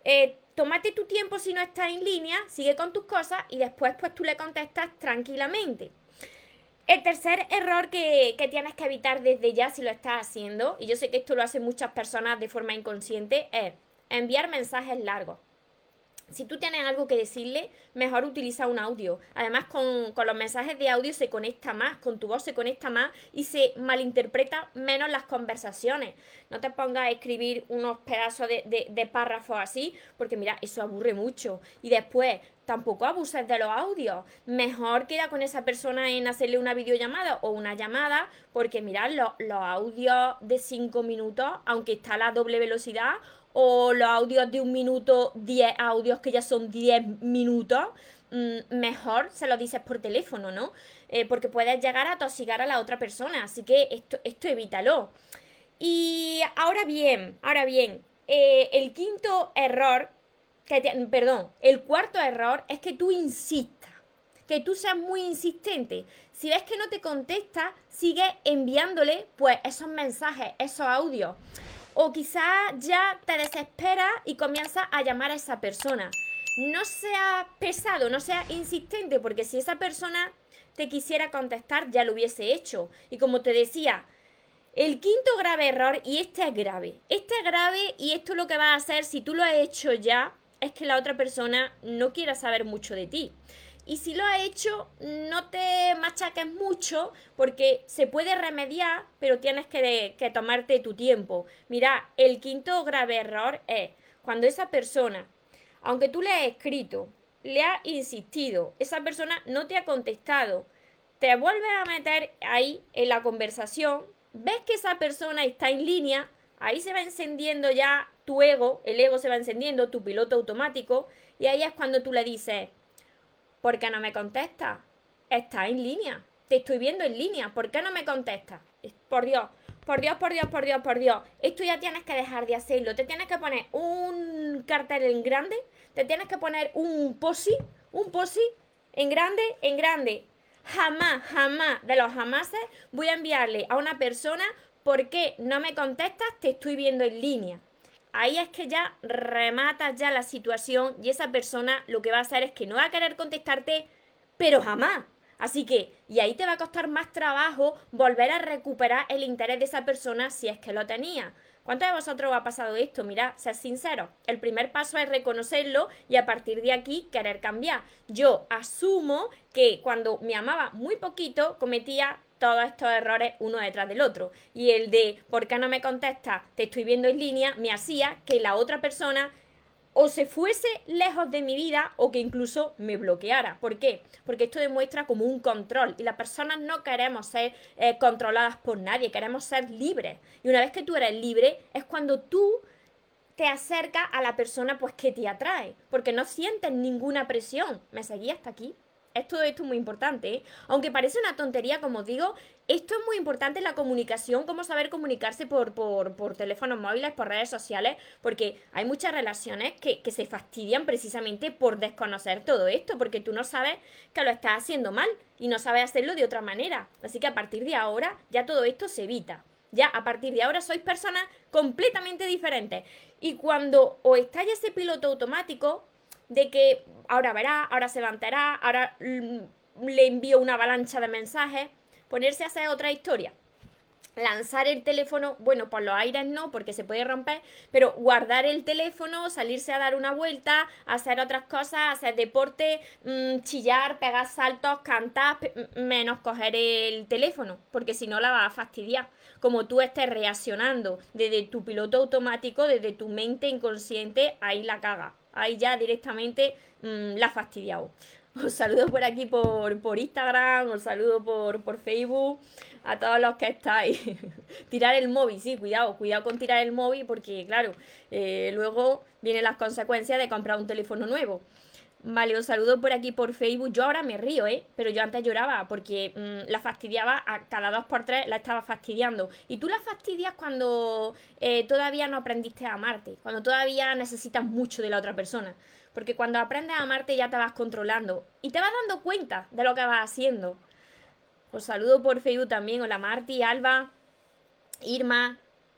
eh, 0.04 0.38
tómate 0.56 0.92
tu 0.92 1.06
tiempo 1.06 1.40
si 1.40 1.54
no 1.54 1.62
estás 1.62 1.92
en 1.92 2.04
línea, 2.04 2.38
sigue 2.48 2.76
con 2.76 2.92
tus 2.92 3.06
cosas 3.06 3.44
y 3.50 3.58
después 3.58 3.96
pues 4.00 4.14
tú 4.14 4.24
le 4.24 4.36
contestas 4.36 4.90
tranquilamente. 5.00 5.92
El 6.88 7.04
tercer 7.04 7.48
error 7.50 7.90
que, 7.90 8.36
que, 8.38 8.48
tienes 8.48 8.74
que 8.74 8.86
evitar 8.86 9.22
desde 9.22 9.54
ya 9.54 9.70
si 9.70 9.82
lo 9.82 9.90
estás 9.90 10.28
haciendo, 10.28 10.78
y 10.80 10.88
yo 10.88 10.96
sé 10.96 11.10
que 11.10 11.18
esto 11.18 11.36
lo 11.36 11.44
hacen 11.44 11.64
muchas 11.64 11.92
personas 11.92 12.40
de 12.40 12.50
forma 12.50 12.74
inconsciente, 12.74 13.48
es 13.52 13.74
enviar 14.10 14.50
mensajes 14.50 15.00
largos 15.04 15.38
si 16.32 16.46
tú 16.46 16.58
tienes 16.60 16.86
algo 16.86 17.08
que 17.08 17.16
decirle, 17.16 17.72
mejor 17.94 18.26
utiliza 18.26 18.68
un 18.68 18.80
audio. 18.80 19.20
Además, 19.36 19.66
con, 19.66 20.14
los 20.26 20.36
mensajes 20.36 20.78
de 20.80 20.90
audio 20.90 21.14
se 21.14 21.30
conecta 21.30 21.74
más, 21.74 21.98
con 21.98 22.20
tu 22.20 22.28
voz 22.28 22.44
se 22.44 22.54
conecta 22.54 22.90
más 22.90 23.12
y 23.34 23.44
se 23.46 23.74
malinterpreta 23.78 24.70
menos 24.74 25.10
las 25.10 25.24
conversaciones. 25.24 26.16
No 26.50 26.60
te 26.60 26.70
pongas 26.70 27.04
a 27.04 27.10
escribir 27.10 27.66
unos 27.68 28.00
pedazos 28.00 28.48
de, 28.48 28.88
de 28.90 29.06
párrafos 29.08 29.58
así, 29.60 29.96
porque 30.18 30.38
mira, 30.38 30.58
eso 30.62 30.82
aburre 30.82 31.14
mucho. 31.14 31.62
Y 31.82 31.90
después, 31.90 32.40
tampoco 32.66 33.06
abuses 33.06 33.48
de 33.48 33.60
los 33.60 33.68
audios. 33.68 34.24
Mejor 34.46 35.08
queda 35.08 35.28
con 35.28 35.42
esa 35.42 35.66
persona 35.66 36.10
en 36.10 36.28
hacerle 36.28 36.58
una 36.58 36.74
videollamada 36.74 37.40
o 37.42 37.50
una 37.50 37.74
llamada, 37.74 38.30
porque 38.54 38.82
mirad, 38.82 39.12
los, 39.12 39.30
los 39.40 39.62
audios 39.62 40.36
de 40.40 40.58
5 40.58 41.04
minutos, 41.04 41.48
aunque 41.66 41.94
está 41.94 42.14
a 42.14 42.18
la 42.18 42.32
doble 42.32 42.60
velocidad, 42.60 43.16
o 43.54 43.94
los 43.94 44.08
audios 44.08 44.52
de 44.52 44.62
un 44.62 44.72
minuto, 44.72 45.32
10 45.36 45.74
audios 45.78 46.20
que 46.20 46.32
ya 46.32 46.42
son 46.42 46.72
10 46.72 47.22
minutos, 47.22 47.88
mm, 48.32 48.76
mejor 48.76 49.30
se 49.32 49.48
lo 49.48 49.58
dices 49.58 49.82
por 49.82 50.00
teléfono, 50.00 50.52
¿no? 50.52 50.72
Eh, 51.10 51.26
porque 51.26 51.50
puedes 51.50 51.82
llegar 51.84 52.08
a 52.08 52.18
tosigar 52.18 52.62
a 52.62 52.66
la 52.66 52.80
otra 52.80 52.98
persona, 52.98 53.44
así 53.44 53.64
que 53.64 53.88
esto, 53.92 54.20
esto 54.24 54.48
evítalo. 54.48 55.10
Y 55.80 56.42
ahora 56.56 56.86
bien, 56.86 57.38
ahora 57.42 57.66
bien, 57.66 58.04
eh, 58.28 58.70
el 58.74 58.94
quinto 58.94 59.52
error, 59.56 60.10
que 60.64 60.80
perdón, 61.10 61.52
el 61.60 61.82
cuarto 61.82 62.20
error 62.20 62.64
es 62.70 62.80
que 62.80 62.94
tú 62.94 63.12
insistas, 63.12 63.92
que 64.48 64.60
tú 64.62 64.76
seas 64.76 64.96
muy 64.96 65.22
insistente. 65.22 66.06
Si 66.32 66.50
ves 66.50 66.64
que 66.64 66.78
no 66.78 66.88
te 66.90 67.02
contesta, 67.02 67.74
sigue 67.90 68.24
enviándole 68.44 69.28
pues 69.36 69.58
esos 69.64 69.88
mensajes, 69.88 70.54
esos 70.60 70.88
audios. 70.88 71.36
O 71.94 72.12
quizá 72.14 72.44
ya 72.78 73.20
te 73.26 73.38
desesperas 73.38 74.12
y 74.26 74.36
comienzas 74.36 74.86
a 74.92 75.02
llamar 75.04 75.32
a 75.32 75.36
esa 75.36 75.60
persona. 75.60 76.10
No 76.58 76.86
sea 76.86 77.48
pesado, 77.60 78.10
no 78.10 78.20
sea 78.20 78.46
insistente, 78.50 79.20
porque 79.20 79.44
si 79.44 79.58
esa 79.58 79.76
persona 79.76 80.32
te 80.76 80.90
quisiera 80.90 81.32
contestar, 81.32 81.92
ya 81.92 82.04
lo 82.04 82.14
hubiese 82.14 82.54
hecho. 82.54 82.90
Y 83.10 83.18
como 83.18 83.42
te 83.42 83.54
decía, 83.54 84.06
el 84.74 85.00
quinto 85.00 85.32
grave 85.38 85.68
error, 85.68 86.02
y 86.06 86.20
este 86.20 86.44
es 86.48 86.54
grave, 86.54 87.02
este 87.10 87.34
es 87.38 87.44
grave 87.44 87.96
y 87.98 88.14
esto 88.14 88.36
lo 88.36 88.48
que 88.48 88.58
va 88.58 88.74
a 88.74 88.76
hacer 88.76 89.04
si 89.04 89.22
tú 89.22 89.34
lo 89.34 89.44
has 89.44 89.56
hecho 89.56 89.92
ya, 89.94 90.34
es 90.62 90.72
que 90.72 90.86
la 90.86 90.98
otra 90.98 91.18
persona 91.18 91.74
no 91.82 92.14
quiera 92.14 92.36
saber 92.36 92.64
mucho 92.64 92.96
de 92.96 93.08
ti. 93.08 93.34
Y 93.92 93.98
si 93.98 94.16
lo 94.16 94.24
ha 94.24 94.42
hecho, 94.42 94.88
no 95.02 95.50
te 95.50 95.94
machaques 96.00 96.46
mucho 96.46 97.12
porque 97.36 97.84
se 97.88 98.08
puede 98.08 98.34
remediar, 98.36 99.04
pero 99.20 99.40
tienes 99.40 99.66
que, 99.68 100.16
que 100.18 100.30
tomarte 100.30 100.80
tu 100.80 100.94
tiempo. 100.94 101.46
Mira, 101.68 102.10
el 102.16 102.40
quinto 102.40 102.86
grave 102.86 103.18
error 103.18 103.60
es 103.68 103.90
cuando 104.22 104.48
esa 104.48 104.70
persona, 104.70 105.28
aunque 105.82 106.08
tú 106.08 106.22
le 106.22 106.32
has 106.32 106.44
escrito, 106.44 107.10
le 107.44 107.64
has 107.64 107.82
insistido, 107.84 108.74
esa 108.80 109.02
persona 109.02 109.44
no 109.46 109.68
te 109.68 109.76
ha 109.76 109.84
contestado, 109.84 110.66
te 111.20 111.36
vuelves 111.36 111.72
a 111.82 111.84
meter 111.84 112.32
ahí 112.40 112.82
en 112.94 113.10
la 113.10 113.22
conversación, 113.22 114.06
ves 114.32 114.62
que 114.66 114.76
esa 114.76 115.00
persona 115.00 115.44
está 115.44 115.70
en 115.70 115.86
línea, 115.86 116.32
ahí 116.60 116.80
se 116.80 116.94
va 116.94 117.02
encendiendo 117.02 117.70
ya 117.72 118.10
tu 118.24 118.42
ego, 118.42 118.82
el 118.86 119.02
ego 119.02 119.18
se 119.18 119.28
va 119.28 119.36
encendiendo, 119.36 119.90
tu 119.90 120.02
piloto 120.02 120.38
automático, 120.38 121.10
y 121.40 121.48
ahí 121.48 121.62
es 121.62 121.74
cuando 121.74 122.02
tú 122.02 122.14
le 122.14 122.24
dices, 122.24 122.70
¿Por 123.62 123.78
qué 123.78 123.92
no 123.92 124.00
me 124.00 124.12
contesta? 124.12 124.84
Está 125.30 125.68
en 125.68 125.84
línea. 125.84 126.26
Te 126.48 126.58
estoy 126.58 126.80
viendo 126.80 127.04
en 127.04 127.18
línea. 127.18 127.54
¿Por 127.54 127.70
qué 127.70 127.82
no 127.82 127.92
me 127.92 128.04
contesta? 128.04 128.62
Por 129.08 129.26
Dios, 129.26 129.50
por 129.86 130.02
Dios, 130.02 130.16
por 130.18 130.34
Dios, 130.34 130.48
por 130.50 130.66
Dios, 130.66 130.82
por 130.82 131.00
Dios. 131.00 131.22
Esto 131.40 131.64
ya 131.64 131.80
tienes 131.80 132.04
que 132.04 132.14
dejar 132.14 132.48
de 132.48 132.56
hacerlo. 132.56 132.96
Te 132.96 133.04
tienes 133.04 133.28
que 133.28 133.38
poner 133.38 133.68
un 133.72 134.64
cartel 134.68 135.04
en 135.04 135.22
grande. 135.22 135.56
Te 135.94 136.06
tienes 136.06 136.28
que 136.28 136.40
poner 136.40 136.72
un 136.74 137.20
posi, 137.20 137.56
un 137.92 138.12
posi 138.12 138.42
en 138.94 139.10
grande, 139.10 139.44
en 139.62 139.78
grande. 139.78 140.26
Jamás, 140.64 141.24
jamás, 141.24 141.86
de 141.86 141.96
los 141.96 142.12
jamases 142.14 142.60
voy 142.92 143.10
a 143.10 143.14
enviarle 143.14 143.66
a 143.70 143.78
una 143.78 143.98
persona 143.98 144.44
¿por 144.84 145.10
qué 145.10 145.36
no 145.38 145.60
me 145.60 145.76
contestas? 145.76 146.28
Te 146.40 146.52
estoy 146.52 146.76
viendo 146.76 147.04
en 147.04 147.22
línea 147.22 147.60
ahí 148.14 148.38
es 148.38 148.50
que 148.50 148.68
ya 148.68 148.98
rematas 149.02 149.96
ya 149.96 150.12
la 150.12 150.24
situación 150.24 150.96
y 151.02 151.10
esa 151.10 151.32
persona 151.32 151.84
lo 151.88 152.02
que 152.02 152.12
va 152.12 152.18
a 152.18 152.22
hacer 152.22 152.44
es 152.44 152.52
que 152.52 152.68
no 152.68 152.76
va 152.76 152.86
a 152.86 152.92
querer 152.92 153.16
contestarte, 153.16 153.88
pero 154.38 154.62
jamás. 154.62 155.04
Así 155.38 155.66
que, 155.66 155.92
y 156.08 156.20
ahí 156.20 156.36
te 156.36 156.46
va 156.46 156.54
a 156.54 156.58
costar 156.58 156.88
más 156.88 157.12
trabajo 157.12 157.76
volver 157.92 158.30
a 158.30 158.38
recuperar 158.38 159.06
el 159.10 159.24
interés 159.24 159.58
de 159.58 159.66
esa 159.66 159.86
persona 159.86 160.30
si 160.30 160.48
es 160.48 160.60
que 160.60 160.72
lo 160.72 160.86
tenía. 160.86 161.34
¿Cuántos 161.64 161.88
de 161.88 161.96
vosotros 161.96 162.32
ha 162.34 162.44
pasado 162.44 162.76
esto? 162.76 163.04
Mira, 163.04 163.34
ser 163.38 163.56
sincero. 163.56 164.10
El 164.28 164.40
primer 164.40 164.72
paso 164.72 164.98
es 164.98 165.10
reconocerlo 165.10 165.90
y 166.10 166.16
a 166.16 166.26
partir 166.26 166.62
de 166.62 166.74
aquí 166.74 167.08
querer 167.12 167.40
cambiar. 167.40 167.82
Yo 168.08 168.46
asumo 168.50 169.30
que 169.54 169.82
cuando 169.82 170.20
me 170.20 170.36
amaba 170.36 170.72
muy 170.74 170.96
poquito 170.98 171.58
cometía 171.60 172.20
todos 172.42 172.66
estos 172.66 172.90
errores 172.90 173.36
uno 173.38 173.60
detrás 173.60 173.88
del 173.88 174.02
otro. 174.02 174.32
Y 174.56 174.72
el 174.72 174.90
de 174.90 175.24
¿por 175.30 175.46
qué 175.46 175.60
no 175.60 175.70
me 175.70 175.80
contesta? 175.80 176.44
Te 176.56 176.64
estoy 176.64 176.84
viendo 176.84 177.08
en 177.08 177.20
línea, 177.20 177.54
me 177.56 177.72
hacía 177.72 178.18
que 178.26 178.40
la 178.40 178.56
otra 178.56 178.82
persona 178.82 179.32
o 179.94 180.08
se 180.08 180.26
fuese 180.26 180.68
lejos 180.88 181.30
de 181.30 181.44
mi 181.44 181.56
vida 181.56 181.94
o 181.98 182.12
que 182.12 182.18
incluso 182.18 182.74
me 182.80 182.98
bloqueara. 182.98 183.60
¿Por 183.60 183.78
qué? 183.78 184.02
Porque 184.26 184.46
esto 184.46 184.58
demuestra 184.58 185.06
como 185.06 185.26
un 185.26 185.40
control 185.40 185.94
y 186.00 186.04
las 186.04 186.16
personas 186.16 186.60
no 186.60 186.84
queremos 186.84 187.28
ser 187.28 187.54
eh, 187.78 188.00
controladas 188.00 188.58
por 188.58 188.80
nadie, 188.80 189.12
queremos 189.12 189.44
ser 189.44 189.70
libres. 189.70 190.18
Y 190.44 190.50
una 190.50 190.62
vez 190.62 190.72
que 190.72 190.82
tú 190.82 190.96
eres 190.96 191.14
libre 191.14 191.60
es 191.76 191.84
cuando 191.84 192.22
tú 192.22 192.62
te 193.36 193.46
acercas 193.46 194.06
a 194.14 194.24
la 194.24 194.36
persona 194.36 194.80
pues 194.80 194.96
que 194.96 195.12
te 195.12 195.28
atrae, 195.28 195.76
porque 195.92 196.12
no 196.12 196.26
sientes 196.26 196.72
ninguna 196.72 197.28
presión. 197.28 197.82
¿Me 197.92 198.02
seguí 198.02 198.32
hasta 198.32 198.50
aquí? 198.50 198.76
Esto, 199.14 199.42
esto 199.42 199.64
es 199.64 199.68
muy 199.68 199.78
importante. 199.78 200.34
¿eh? 200.34 200.44
Aunque 200.68 200.90
parece 200.90 201.20
una 201.20 201.36
tontería, 201.36 201.82
como 201.82 202.04
digo, 202.04 202.34
esto 202.68 202.96
es 202.98 203.06
muy 203.06 203.18
importante 203.18 203.60
la 203.60 203.76
comunicación, 203.76 204.46
cómo 204.46 204.64
saber 204.64 204.90
comunicarse 204.90 205.46
por, 205.46 205.74
por, 205.74 206.16
por 206.16 206.36
teléfonos 206.36 206.80
móviles, 206.80 207.12
por 207.12 207.28
redes 207.28 207.50
sociales, 207.50 207.98
porque 208.22 208.62
hay 208.72 208.86
muchas 208.86 209.12
relaciones 209.12 209.74
que, 209.74 210.02
que 210.02 210.12
se 210.12 210.26
fastidian 210.26 210.86
precisamente 210.86 211.52
por 211.52 211.80
desconocer 211.80 212.46
todo 212.46 212.68
esto, 212.70 212.98
porque 212.98 213.20
tú 213.20 213.34
no 213.34 213.44
sabes 213.44 213.78
que 214.14 214.24
lo 214.24 214.30
estás 214.32 214.64
haciendo 214.64 214.94
mal 214.94 215.10
y 215.38 215.50
no 215.50 215.60
sabes 215.60 215.84
hacerlo 215.84 216.16
de 216.16 216.24
otra 216.24 216.40
manera. 216.42 216.88
Así 217.04 217.20
que 217.20 217.28
a 217.28 217.34
partir 217.34 217.66
de 217.66 217.76
ahora 217.76 218.18
ya 218.30 218.46
todo 218.46 218.64
esto 218.64 218.88
se 218.88 219.04
evita. 219.04 219.44
Ya 219.72 219.88
a 219.88 220.04
partir 220.04 220.34
de 220.34 220.44
ahora 220.44 220.62
sois 220.62 220.82
personas 220.82 221.24
completamente 221.50 222.26
diferentes. 222.26 222.84
Y 223.20 223.36
cuando 223.36 224.00
os 224.04 224.20
estáis 224.20 224.52
ese 224.52 224.72
piloto 224.72 225.08
automático, 225.08 225.86
de 226.32 226.50
que 226.50 226.86
ahora 227.10 227.34
verá, 227.34 227.66
ahora 227.66 227.90
se 227.90 228.00
levantará, 228.00 228.56
ahora 228.56 228.96
mm, 229.02 229.86
le 229.86 230.08
envío 230.08 230.40
una 230.40 230.54
avalancha 230.54 231.02
de 231.02 231.10
mensajes, 231.10 231.70
ponerse 232.08 232.46
a 232.46 232.48
hacer 232.48 232.70
otra 232.70 232.90
historia. 232.90 233.34
Lanzar 234.16 234.68
el 234.68 234.84
teléfono, 234.84 235.36
bueno, 235.40 235.70
por 235.70 235.82
los 235.82 235.94
aires 235.94 236.26
no, 236.26 236.52
porque 236.52 236.74
se 236.74 236.84
puede 236.84 237.04
romper, 237.04 237.42
pero 237.72 237.94
guardar 237.94 238.46
el 238.46 238.64
teléfono, 238.64 239.30
salirse 239.30 239.72
a 239.74 239.80
dar 239.80 239.96
una 239.96 240.12
vuelta, 240.12 240.68
hacer 240.86 241.20
otras 241.20 241.44
cosas, 241.44 241.94
hacer 241.94 242.16
deporte, 242.16 242.82
mm, 243.04 243.40
chillar, 243.44 244.00
pegar 244.00 244.28
saltos, 244.28 244.80
cantar, 244.84 245.38
menos 245.76 246.20
coger 246.20 246.56
el 246.56 247.08
teléfono, 247.08 247.58
porque 247.72 247.94
si 247.94 248.08
no 248.08 248.20
la 248.20 248.32
va 248.32 248.46
a 248.46 248.52
fastidiar. 248.52 249.10
Como 249.40 249.66
tú 249.68 249.82
estés 249.82 250.10
reaccionando 250.10 251.00
desde 251.14 251.44
tu 251.44 251.64
piloto 251.64 251.98
automático, 251.98 252.68
desde 252.68 252.92
tu 252.92 253.08
mente 253.08 253.48
inconsciente, 253.48 254.38
ahí 254.42 254.64
la 254.64 254.82
caga 254.82 255.16
ahí 255.34 255.58
ya 255.58 255.78
directamente 255.78 256.56
mm, 256.82 257.16
la 257.18 257.28
ha 257.28 257.30
fastidiado. 257.30 257.92
Os 258.34 258.54
saludo 258.54 258.88
por 258.88 259.04
aquí 259.04 259.26
por, 259.26 259.80
por 259.82 260.00
Instagram, 260.00 260.72
os 260.72 260.84
saludo 260.84 261.22
por, 261.22 261.62
por 261.64 261.78
Facebook, 261.78 262.40
a 262.84 262.98
todos 262.98 263.20
los 263.20 263.36
que 263.36 263.48
estáis. 263.48 264.00
tirar 264.70 264.96
el 264.96 265.10
móvil, 265.10 265.42
sí, 265.42 265.58
cuidado, 265.58 265.98
cuidado 265.98 266.24
con 266.24 266.40
tirar 266.40 266.64
el 266.66 266.72
móvil 266.72 267.06
porque, 267.06 267.46
claro, 267.46 267.74
eh, 268.10 268.52
luego 268.54 269.04
vienen 269.22 269.44
las 269.44 269.58
consecuencias 269.58 270.18
de 270.18 270.30
comprar 270.30 270.58
un 270.58 270.66
teléfono 270.66 271.08
nuevo. 271.08 271.42
Vale, 272.04 272.36
os 272.36 272.48
saludo 272.48 272.82
por 272.82 272.92
aquí 272.94 273.12
por 273.12 273.34
Facebook. 273.34 273.72
Yo 273.72 273.84
ahora 273.84 274.02
me 274.02 274.18
río, 274.18 274.48
¿eh? 274.48 274.66
Pero 274.76 274.90
yo 274.90 275.04
antes 275.04 275.24
lloraba 275.24 275.68
porque 275.68 276.14
mm, 276.16 276.50
la 276.52 276.60
fastidiaba 276.60 277.24
cada 277.50 277.70
dos 277.70 277.86
por 277.86 278.06
tres, 278.06 278.28
la 278.28 278.38
estaba 278.38 278.64
fastidiando. 278.64 279.30
Y 279.48 279.58
tú 279.58 279.68
la 279.68 279.80
fastidias 279.82 280.34
cuando 280.34 281.14
eh, 281.40 281.68
todavía 281.68 282.08
no 282.08 282.18
aprendiste 282.18 282.66
a 282.66 282.74
amarte, 282.74 283.18
cuando 283.22 283.44
todavía 283.44 283.94
necesitas 283.94 284.44
mucho 284.44 284.82
de 284.82 284.90
la 284.90 284.98
otra 284.98 285.16
persona. 285.16 285.54
Porque 285.94 286.16
cuando 286.16 286.40
aprendes 286.40 286.76
a 286.76 286.84
amarte 286.84 287.16
ya 287.16 287.30
te 287.30 287.38
vas 287.38 287.52
controlando 287.52 288.26
y 288.42 288.50
te 288.50 288.60
vas 288.60 288.72
dando 288.88 289.04
cuenta 289.04 289.48
de 289.52 289.64
lo 289.64 289.76
que 289.76 289.86
vas 289.86 290.04
haciendo. 290.04 290.58
Os 291.52 291.66
saludo 291.66 292.02
por 292.02 292.20
Facebook 292.22 292.48
también. 292.48 292.82
Hola 292.82 292.98
Marti, 292.98 293.44
Alba, 293.44 293.92
Irma, 294.82 295.38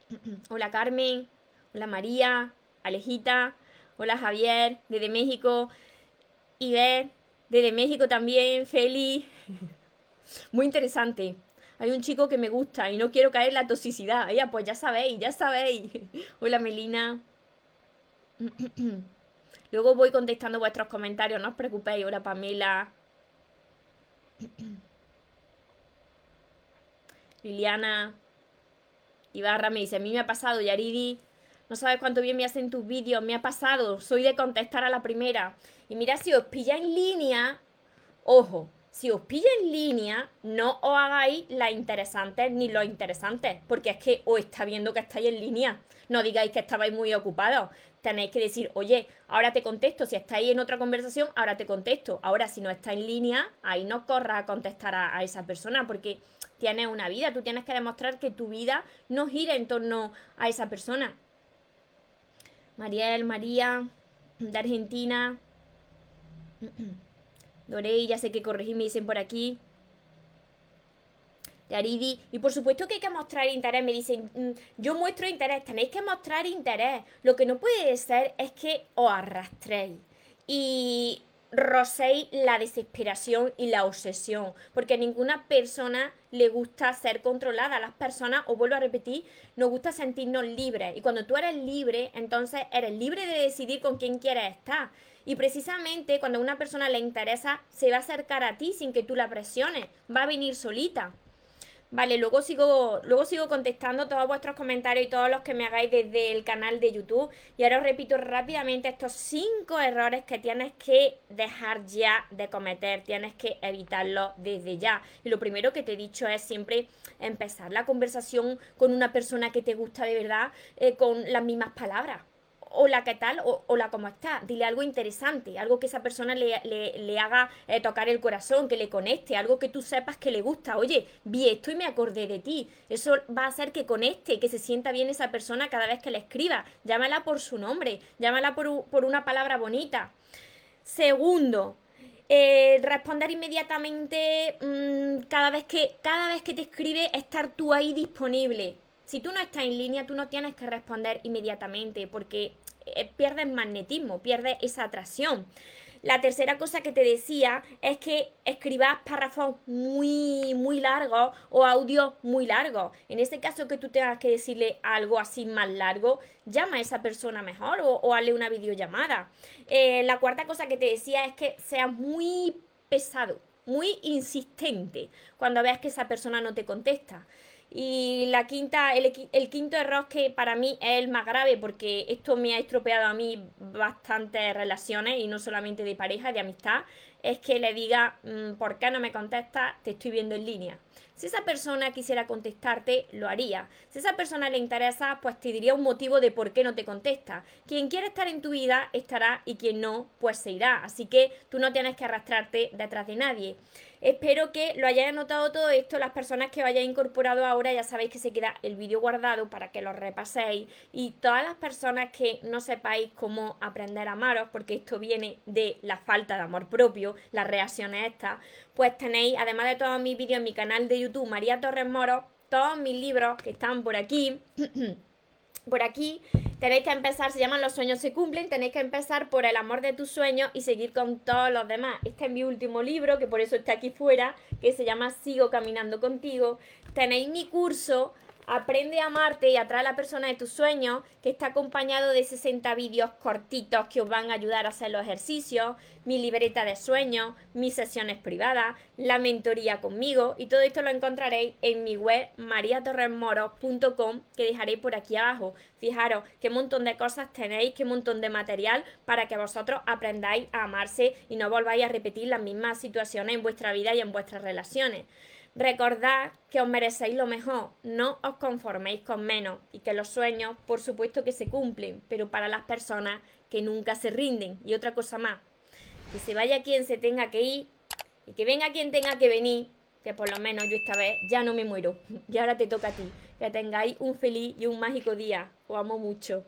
hola 0.50 0.72
Carmen, 0.72 1.28
hola 1.74 1.88
María, 1.88 2.54
Alejita. 2.84 3.56
Hola 3.98 4.18
Javier, 4.18 4.80
desde 4.90 5.08
México. 5.08 5.70
Iber, 6.70 7.10
desde 7.50 7.72
México 7.72 8.08
también. 8.08 8.66
Feli. 8.66 9.26
Muy 10.52 10.66
interesante. 10.66 11.36
Hay 11.80 11.92
un 11.92 12.02
chico 12.02 12.30
que 12.30 12.38
me 12.38 12.50
gusta 12.50 12.90
y 12.92 12.98
no 12.98 13.12
quiero 13.12 13.32
caer 13.32 13.50
en 13.50 13.56
la 13.56 13.68
toxicidad. 13.68 14.30
Ella, 14.30 14.50
pues 14.52 14.66
ya 14.66 14.76
sabéis, 14.76 15.20
ya 15.20 15.32
sabéis. 15.32 15.92
Hola 16.40 16.60
Melina. 16.60 17.22
Luego 19.72 19.96
voy 19.96 20.12
contestando 20.12 20.60
vuestros 20.60 20.88
comentarios, 20.88 21.42
no 21.42 21.50
os 21.50 21.56
preocupéis. 21.56 22.06
Hola 22.06 22.24
Pamela. 22.24 22.94
Liliana. 27.44 28.16
Ibarra 29.34 29.70
me 29.70 29.80
dice, 29.80 29.96
a 29.98 30.00
mí 30.00 30.12
me 30.14 30.20
ha 30.20 30.28
pasado, 30.28 30.62
Yaridi. 30.62 31.20
No 31.74 31.78
sabes 31.78 31.98
cuánto 31.98 32.22
bien 32.22 32.38
me 32.38 32.46
hacen 32.46 32.70
tus 32.70 32.86
vídeos, 32.86 33.24
me 33.24 33.34
ha 33.34 33.42
pasado. 33.42 34.00
Soy 34.00 34.22
de 34.22 34.36
contestar 34.36 34.84
a 34.84 34.92
la 34.92 35.02
primera. 35.02 35.56
Y 35.90 35.96
mira, 35.96 36.18
si 36.18 36.32
os 36.32 36.46
pilla 36.46 36.78
en 36.78 36.94
línea, 36.94 37.60
ojo, 38.24 38.70
si 38.92 39.10
os 39.10 39.22
pilla 39.22 39.50
en 39.60 39.72
línea, 39.72 40.30
no 40.44 40.78
os 40.84 40.96
hagáis 40.96 41.46
las 41.50 41.72
interesantes 41.72 42.52
ni 42.52 42.70
los 42.70 42.86
interesantes, 42.86 43.58
porque 43.68 43.90
es 43.90 43.98
que 43.98 44.22
os 44.26 44.40
está 44.40 44.66
viendo 44.66 44.94
que 44.94 45.00
estáis 45.00 45.26
en 45.26 45.40
línea. 45.40 45.82
No 46.10 46.22
digáis 46.22 46.52
que 46.52 46.60
estabais 46.60 46.94
muy 46.94 47.12
ocupados. 47.16 47.72
Tenéis 48.04 48.30
que 48.30 48.40
decir, 48.40 48.70
oye, 48.76 49.08
ahora 49.28 49.52
te 49.52 49.64
contesto. 49.64 50.06
Si 50.06 50.16
estáis 50.16 50.52
en 50.52 50.60
otra 50.60 50.78
conversación, 50.78 51.30
ahora 51.36 51.58
te 51.58 51.66
contesto. 51.66 52.20
Ahora, 52.22 52.48
si 52.50 52.62
no 52.62 52.70
está 52.70 52.94
en 52.94 53.08
línea, 53.08 53.52
ahí 53.64 53.84
no 53.84 54.06
corras 54.06 54.44
a 54.44 54.46
contestar 54.46 54.94
a, 54.94 55.18
a 55.18 55.24
esa 55.24 55.48
persona, 55.48 55.88
porque 55.88 56.20
tienes 56.60 56.86
una 56.86 57.10
vida. 57.10 57.34
Tú 57.34 57.42
tienes 57.42 57.66
que 57.66 57.74
demostrar 57.74 58.20
que 58.20 58.30
tu 58.30 58.50
vida 58.50 58.86
no 59.10 59.28
gira 59.28 59.56
en 59.56 59.68
torno 59.68 60.14
a 60.38 60.50
esa 60.50 60.70
persona. 60.70 61.18
Mariel, 62.78 63.24
María, 63.24 63.88
de 64.40 64.58
Argentina. 64.58 65.40
Dorey, 67.68 68.08
ya 68.08 68.18
sé 68.18 68.32
que 68.32 68.42
corregí, 68.42 68.76
me 68.76 68.84
dicen 68.84 69.06
por 69.06 69.18
aquí. 69.18 69.60
De. 71.70 72.20
Y 72.32 72.40
por 72.40 72.52
supuesto 72.52 72.88
que 72.88 72.96
hay 72.96 73.00
que 73.00 73.10
mostrar 73.10 73.48
interés. 73.48 73.84
Me 73.84 73.94
dicen, 73.94 74.30
mm, 74.34 74.52
yo 74.78 74.96
muestro 74.96 75.28
interés. 75.28 75.64
Tenéis 75.64 75.90
que 75.90 76.02
mostrar 76.02 76.46
interés. 76.46 77.04
Lo 77.24 77.36
que 77.36 77.46
no 77.46 77.58
puede 77.58 77.98
ser 77.98 78.36
es 78.38 78.52
que 78.52 78.88
os 78.96 79.12
arrastréis. 79.12 79.98
Y 80.46 81.24
roséis 81.54 82.28
la 82.32 82.58
desesperación 82.58 83.54
y 83.58 83.68
la 83.68 83.86
obsesión, 83.86 84.54
porque 84.74 84.96
a 84.96 84.98
ninguna 84.98 85.48
persona 85.48 86.14
le 86.32 86.50
gusta 86.50 86.92
ser 86.94 87.22
controlada. 87.22 87.78
A 87.78 87.80
las 87.80 87.94
personas, 87.94 88.44
os 88.48 88.58
vuelvo 88.58 88.76
a 88.76 88.80
repetir, 88.80 89.24
nos 89.56 89.70
gusta 89.70 89.92
sentirnos 89.92 90.46
libres. 90.46 90.98
Y 90.98 91.02
cuando 91.02 91.26
tú 91.26 91.38
eres 91.38 91.56
libre, 91.56 92.12
entonces 92.16 92.62
eres 92.72 92.92
libre 92.92 93.26
de 93.26 93.40
decidir 93.40 93.82
con 93.82 93.98
quién 93.98 94.20
quieres 94.20 94.52
estar. 94.52 94.90
Y 95.26 95.36
precisamente 95.36 96.20
cuando 96.20 96.40
a 96.40 96.42
una 96.42 96.58
persona 96.58 96.90
le 96.90 97.00
interesa, 97.00 97.62
se 97.70 97.92
va 97.92 97.98
a 97.98 98.00
acercar 98.00 98.44
a 98.44 98.58
ti 98.58 98.74
sin 98.74 98.92
que 98.92 99.04
tú 99.04 99.16
la 99.16 99.30
presiones, 99.30 99.86
va 100.14 100.24
a 100.24 100.28
venir 100.28 100.56
solita. 100.56 101.14
Vale, 101.94 102.18
luego 102.18 102.42
sigo, 102.42 103.02
luego 103.04 103.24
sigo 103.24 103.48
contestando 103.48 104.08
todos 104.08 104.26
vuestros 104.28 104.56
comentarios 104.56 105.06
y 105.06 105.10
todos 105.12 105.30
los 105.30 105.42
que 105.42 105.54
me 105.54 105.68
hagáis 105.68 105.92
desde 105.92 106.32
el 106.32 106.44
canal 106.44 106.80
de 106.80 106.92
YouTube. 106.92 107.30
Y 107.56 107.64
ahora 107.64 107.78
os 107.78 107.84
repito 107.84 108.18
rápidamente 108.18 108.88
estos 108.90 109.12
cinco 109.12 109.80
errores 109.80 110.26
que 110.26 110.40
tienes 110.40 110.74
que 110.74 111.20
dejar 111.30 111.86
ya 111.86 112.26
de 112.32 112.50
cometer, 112.50 113.04
tienes 113.04 113.36
que 113.36 113.60
evitarlos 113.62 114.32
desde 114.38 114.80
ya. 114.80 115.04
Y 115.24 115.30
lo 115.30 115.38
primero 115.38 115.72
que 115.72 115.84
te 115.84 115.94
he 115.94 115.96
dicho 115.96 116.28
es 116.28 116.42
siempre 116.42 116.88
empezar 117.20 117.72
la 117.72 117.86
conversación 117.86 118.58
con 118.76 118.92
una 118.92 119.14
persona 119.14 119.52
que 119.52 119.62
te 119.62 119.76
gusta 119.76 120.06
de 120.06 120.16
verdad 120.16 120.52
eh, 120.78 120.96
con 120.96 121.32
las 121.32 121.44
mismas 121.44 121.74
palabras 121.74 122.24
hola, 122.74 123.04
¿qué 123.04 123.16
tal? 123.16 123.40
O, 123.46 123.64
hola, 123.68 123.90
¿cómo 123.90 124.08
está? 124.08 124.42
Dile 124.46 124.66
algo 124.66 124.84
interesante, 124.84 125.58
algo 125.58 125.80
que 125.80 125.88
esa 125.88 126.04
persona 126.04 126.36
le, 126.36 127.20
haga 127.20 127.50
eh, 127.68 127.80
tocar 127.82 128.10
el 128.10 128.20
corazón, 128.20 128.68
que 128.68 128.78
le 128.78 128.90
conecte, 128.90 129.38
algo 129.38 129.60
que 129.60 129.70
tú 129.70 129.82
sepas 129.82 130.18
que 130.18 130.32
le 130.32 130.42
gusta. 130.42 130.78
Oye, 130.78 131.08
vi 131.24 131.50
esto 131.50 131.72
y 131.72 131.76
me 131.76 131.86
acordé 131.86 132.28
de 132.28 132.40
ti. 132.40 132.70
Eso 132.90 133.16
va 133.36 133.46
a 133.46 133.48
hacer 133.48 133.72
que 133.72 133.86
conecte, 133.86 134.40
que 134.40 134.50
se 134.50 134.60
sienta 134.60 134.92
bien 134.92 135.10
esa 135.10 135.32
persona 135.32 135.70
cada 135.70 135.88
vez 135.88 136.02
que 136.02 136.12
le 136.12 136.18
escriba. 136.18 136.66
Llámala 136.84 137.24
por 137.24 137.40
su 137.40 137.58
nombre, 137.58 138.00
llámala 138.18 138.56
por, 138.56 139.06
una 139.06 139.24
palabra 139.24 139.58
bonita. 139.58 140.12
Segundo, 140.84 141.78
eh, 142.28 142.80
responder 142.82 143.32
inmediatamente 143.32 144.58
mm, 144.62 145.28
cada, 145.28 145.52
vez 145.52 145.66
que, 145.66 145.96
cada 146.02 146.28
vez 146.28 146.42
que 146.42 146.54
te 146.54 146.64
escribe, 146.64 147.10
estar 147.14 147.50
tú 147.50 147.72
ahí 147.72 147.94
disponible. 147.94 148.76
Si 149.06 149.20
tú 149.20 149.32
no 149.32 149.40
estás 149.40 149.64
en 149.64 149.78
línea, 149.78 150.08
tú 150.08 150.16
no 150.16 150.28
tienes 150.28 150.56
que 150.56 150.66
responder 150.66 151.20
inmediatamente 151.24 152.08
porque 152.08 152.54
eh, 152.86 153.12
pierdes 153.16 153.48
magnetismo, 153.48 154.22
pierdes 154.22 154.58
esa 154.62 154.84
atracción. 154.84 155.46
La 156.04 156.20
tercera 156.20 156.58
cosa 156.58 156.82
que 156.82 156.92
te 156.92 157.02
decía 157.02 157.64
es 157.82 157.98
que 157.98 158.34
escribas 158.44 158.98
párrafos 159.06 159.56
muy, 159.66 160.54
muy 160.54 160.82
largos 160.82 161.34
o 161.50 161.66
audios 161.66 162.16
muy 162.24 162.46
largos. 162.46 162.92
En 163.08 163.20
este 163.20 163.40
caso 163.40 163.70
que 163.70 163.78
tú 163.78 163.88
tengas 163.88 164.20
que 164.20 164.30
decirle 164.30 164.80
algo 164.84 165.18
así 165.18 165.46
más 165.46 165.70
largo, 165.70 166.20
llama 166.46 166.76
a 166.76 166.82
esa 166.82 167.02
persona 167.02 167.42
mejor 167.42 167.80
o, 167.82 168.14
hazle 168.14 168.34
una 168.34 168.50
videollamada. 168.50 169.32
Eh, 169.70 170.04
la 170.04 170.20
cuarta 170.20 170.46
cosa 170.46 170.68
que 170.68 170.76
te 170.76 170.88
decía 170.88 171.24
es 171.24 171.36
que 171.36 171.56
seas 171.66 171.94
muy 171.94 172.54
pesado, 172.90 173.40
muy 173.66 173.98
insistente 174.02 175.10
cuando 175.38 175.64
veas 175.64 175.80
que 175.80 175.88
esa 175.88 176.10
persona 176.10 176.42
no 176.42 176.54
te 176.54 176.66
contesta. 176.66 177.26
Y 177.76 178.28
la 178.28 178.46
quinta, 178.46 178.94
el, 178.94 179.50
quinto 179.50 179.78
error 179.78 180.08
que 180.08 180.30
para 180.30 180.56
mí 180.56 180.78
es 180.80 181.00
el 181.00 181.08
más 181.08 181.26
grave, 181.26 181.58
porque 181.58 182.06
esto 182.08 182.36
me 182.36 182.54
ha 182.54 182.60
estropeado 182.60 183.08
a 183.08 183.16
mí 183.16 183.50
bastantes 183.58 184.54
relaciones, 184.54 185.20
y 185.20 185.26
no 185.26 185.40
solamente 185.40 185.84
de 185.84 185.96
pareja, 185.96 186.32
de 186.32 186.40
amistad, 186.40 186.84
es 187.24 187.40
que 187.40 187.58
le 187.58 187.74
diga, 187.74 188.20
mm, 188.24 188.54
¿por 188.54 188.78
qué 188.78 188.92
no 188.92 189.00
me 189.00 189.12
contestas? 189.12 189.76
Te 189.84 189.92
estoy 189.92 190.12
viendo 190.12 190.36
en 190.36 190.46
línea. 190.46 190.78
Si 191.16 191.28
esa 191.28 191.46
persona 191.46 191.92
quisiera 191.92 192.28
contestarte, 192.28 193.06
lo 193.12 193.30
haría. 193.30 193.70
Si 193.90 194.00
esa 194.00 194.16
persona 194.16 194.50
le 194.50 194.58
interesa, 194.58 195.20
pues 195.22 195.40
te 195.40 195.54
diría 195.54 195.74
un 195.74 195.84
motivo 195.84 196.20
de 196.20 196.32
por 196.32 196.52
qué 196.52 196.64
no 196.64 196.76
te 196.76 196.86
contesta. 196.86 197.46
Quien 197.66 197.88
quiere 197.88 198.08
estar 198.08 198.28
en 198.28 198.42
tu 198.42 198.50
vida 198.50 198.90
estará 198.94 199.42
y 199.46 199.56
quien 199.56 199.80
no, 199.80 200.10
pues 200.20 200.38
se 200.38 200.52
irá. 200.52 200.84
Así 200.84 201.06
que 201.06 201.32
tú 201.50 201.60
no 201.60 201.72
tienes 201.72 201.96
que 201.96 202.06
arrastrarte 202.06 202.72
detrás 202.74 203.08
de 203.08 203.16
nadie. 203.16 203.56
Espero 204.02 204.52
que 204.52 204.74
lo 204.76 204.86
hayáis 204.86 205.14
notado 205.14 205.54
todo 205.54 205.70
esto. 205.70 205.98
Las 205.98 206.12
personas 206.12 206.52
que 206.52 206.62
vayáis 206.62 206.90
incorporado 206.90 207.46
ahora 207.46 207.72
ya 207.72 207.84
sabéis 207.84 208.12
que 208.12 208.20
se 208.20 208.34
queda 208.34 208.56
el 208.62 208.76
vídeo 208.76 209.00
guardado 209.00 209.50
para 209.50 209.72
que 209.72 209.82
lo 209.82 209.94
repaséis. 209.94 210.68
Y 210.92 211.12
todas 211.22 211.42
las 211.42 211.56
personas 211.56 212.10
que 212.12 212.42
no 212.44 212.60
sepáis 212.60 213.12
cómo 213.16 213.56
aprender 213.62 214.10
a 214.10 214.12
amaros, 214.14 214.50
porque 214.52 214.74
esto 214.74 215.00
viene 215.00 215.40
de 215.46 215.78
la 215.84 216.00
falta 216.00 216.36
de 216.36 216.42
amor 216.42 216.68
propio, 216.68 217.13
las 217.32 217.48
reacciones 217.48 218.08
estas, 218.08 218.40
pues 218.74 218.98
tenéis, 218.98 219.36
además 219.38 219.68
de 219.68 219.76
todos 219.76 220.00
mis 220.00 220.18
vídeos 220.18 220.38
en 220.38 220.44
mi 220.44 220.54
canal 220.54 220.88
de 220.88 221.00
YouTube, 221.00 221.28
María 221.28 221.62
Torres 221.62 221.88
Moro, 221.88 222.26
todos 222.50 222.78
mis 222.78 222.96
libros 222.96 223.38
que 223.42 223.52
están 223.52 223.84
por 223.84 223.96
aquí. 223.96 224.42
por 225.70 225.82
aquí 225.82 226.22
tenéis 226.60 226.84
que 226.84 226.92
empezar, 226.92 227.32
se 227.32 227.40
llaman 227.40 227.62
Los 227.62 227.74
sueños 227.74 228.00
se 228.00 228.14
cumplen, 228.14 228.50
tenéis 228.50 228.74
que 228.74 228.80
empezar 228.80 229.30
por 229.30 229.46
el 229.46 229.56
amor 229.56 229.82
de 229.82 229.94
tus 229.94 230.10
sueños 230.10 230.50
y 230.54 230.62
seguir 230.62 230.94
con 230.94 231.20
todos 231.20 231.52
los 231.52 231.68
demás. 231.68 231.96
Este 232.04 232.26
es 232.26 232.32
mi 232.32 232.44
último 232.44 232.82
libro, 232.82 233.18
que 233.18 233.28
por 233.28 233.42
eso 233.42 233.56
está 233.56 233.74
aquí 233.74 233.90
fuera, 233.90 234.36
que 234.62 234.72
se 234.72 234.86
llama 234.86 235.12
Sigo 235.12 235.50
caminando 235.50 236.00
contigo. 236.00 236.60
Tenéis 236.94 237.30
mi 237.30 237.48
curso 237.48 238.14
Aprende 238.46 239.00
a 239.00 239.06
amarte 239.06 239.50
y 239.50 239.58
atrae 239.58 239.80
a 239.82 239.84
la 239.84 239.96
persona 239.96 240.28
de 240.28 240.36
tus 240.36 240.52
sueños, 240.52 241.04
que 241.22 241.30
está 241.30 241.48
acompañado 241.48 242.12
de 242.12 242.24
60 242.24 242.76
vídeos 242.76 243.12
cortitos 243.22 243.88
que 243.88 244.02
os 244.02 244.10
van 244.10 244.32
a 244.32 244.36
ayudar 244.36 244.66
a 244.66 244.70
hacer 244.70 244.92
los 244.92 245.04
ejercicios, 245.04 245.76
mi 246.06 246.20
libreta 246.20 246.66
de 246.66 246.76
sueños, 246.76 247.36
mis 247.54 247.76
sesiones 247.76 248.18
privadas, 248.18 248.76
la 248.98 249.20
mentoría 249.20 249.80
conmigo 249.80 250.36
y 250.38 250.48
todo 250.48 250.62
esto 250.62 250.82
lo 250.82 250.90
encontraréis 250.90 251.56
en 251.62 251.84
mi 251.84 251.96
web 251.96 252.28
mariatorresmoros.com 252.38 254.22
que 254.36 254.44
dejaré 254.44 254.78
por 254.78 254.96
aquí 254.96 255.16
abajo. 255.16 255.54
Fijaros 255.80 256.24
qué 256.42 256.50
montón 256.50 256.84
de 256.84 256.98
cosas 256.98 257.32
tenéis, 257.32 257.74
qué 257.74 257.86
montón 257.86 258.20
de 258.20 258.30
material 258.30 258.84
para 259.06 259.28
que 259.28 259.38
vosotros 259.38 259.82
aprendáis 259.86 260.48
a 260.52 260.64
amarse 260.64 261.16
y 261.30 261.38
no 261.38 261.50
volváis 261.50 261.86
a 261.86 261.90
repetir 261.90 262.28
las 262.28 262.42
mismas 262.42 262.80
situaciones 262.80 263.36
en 263.36 263.44
vuestra 263.44 263.72
vida 263.72 263.94
y 263.96 264.02
en 264.02 264.12
vuestras 264.12 264.42
relaciones. 264.42 265.06
Recordad 265.56 266.32
que 266.50 266.62
os 266.62 266.68
merecéis 266.68 267.14
lo 267.14 267.28
mejor, 267.28 267.70
no 267.84 268.18
os 268.24 268.38
conforméis 268.38 269.02
con 269.02 269.22
menos 269.22 269.60
y 269.72 269.80
que 269.80 269.94
los 269.94 270.10
sueños, 270.10 270.58
por 270.66 270.80
supuesto 270.80 271.24
que 271.24 271.32
se 271.32 271.48
cumplen, 271.48 272.02
pero 272.10 272.30
para 272.30 272.48
las 272.48 272.64
personas 272.64 273.22
que 273.52 273.62
nunca 273.62 273.94
se 273.94 274.10
rinden. 274.10 274.60
Y 274.66 274.74
otra 274.74 274.96
cosa 274.96 275.20
más, 275.20 275.40
que 276.12 276.18
se 276.18 276.34
vaya 276.34 276.64
quien 276.64 276.86
se 276.86 276.98
tenga 276.98 277.30
que 277.30 277.42
ir 277.44 277.68
y 278.26 278.34
que 278.34 278.46
venga 278.46 278.72
quien 278.72 278.90
tenga 278.90 279.20
que 279.20 279.30
venir, 279.30 279.70
que 280.04 280.16
por 280.16 280.32
lo 280.32 280.40
menos 280.40 280.64
yo 280.70 280.76
esta 280.76 280.98
vez 280.98 281.18
ya 281.30 281.44
no 281.44 281.54
me 281.54 281.66
muero. 281.66 281.98
Y 282.28 282.40
ahora 282.40 282.58
te 282.58 282.66
toca 282.66 282.88
a 282.88 282.92
ti. 282.92 283.04
Que 283.38 283.52
tengáis 283.52 283.96
un 284.00 284.16
feliz 284.16 284.56
y 284.58 284.66
un 284.66 284.80
mágico 284.80 285.16
día. 285.16 285.52
Os 285.68 285.78
amo 285.78 286.00
mucho. 286.00 286.46